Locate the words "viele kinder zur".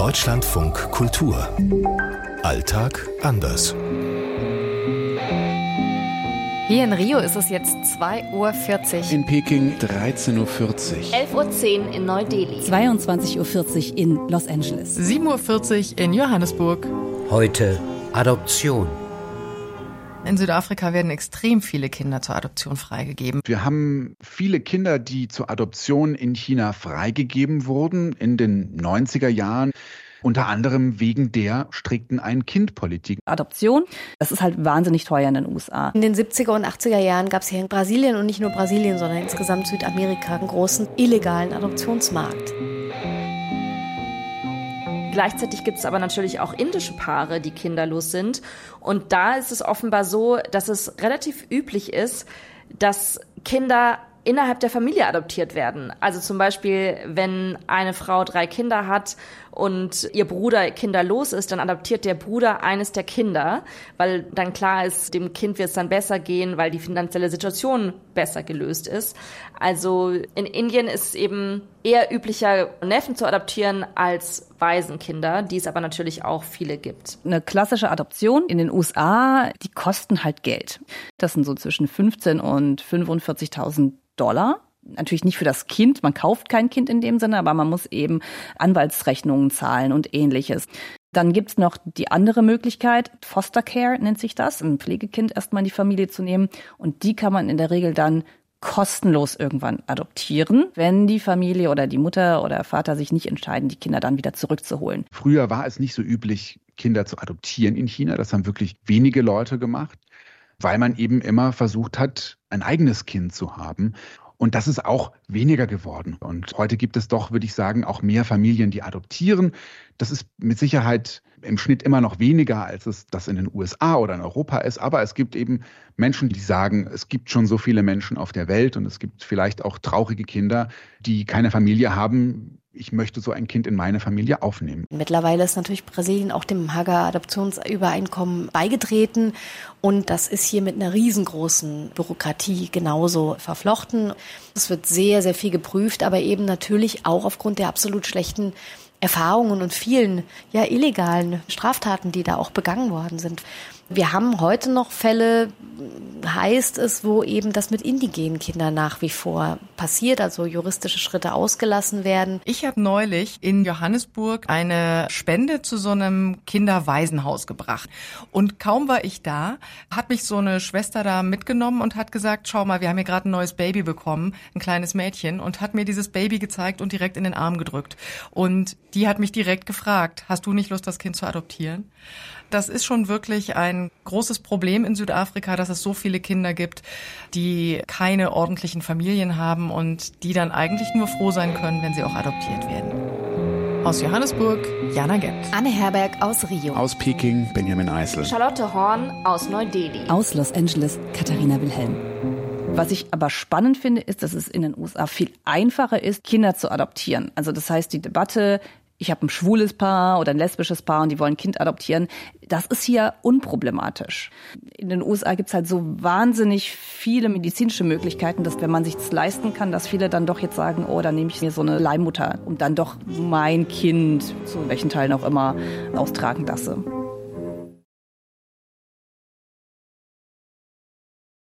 21.62-22.36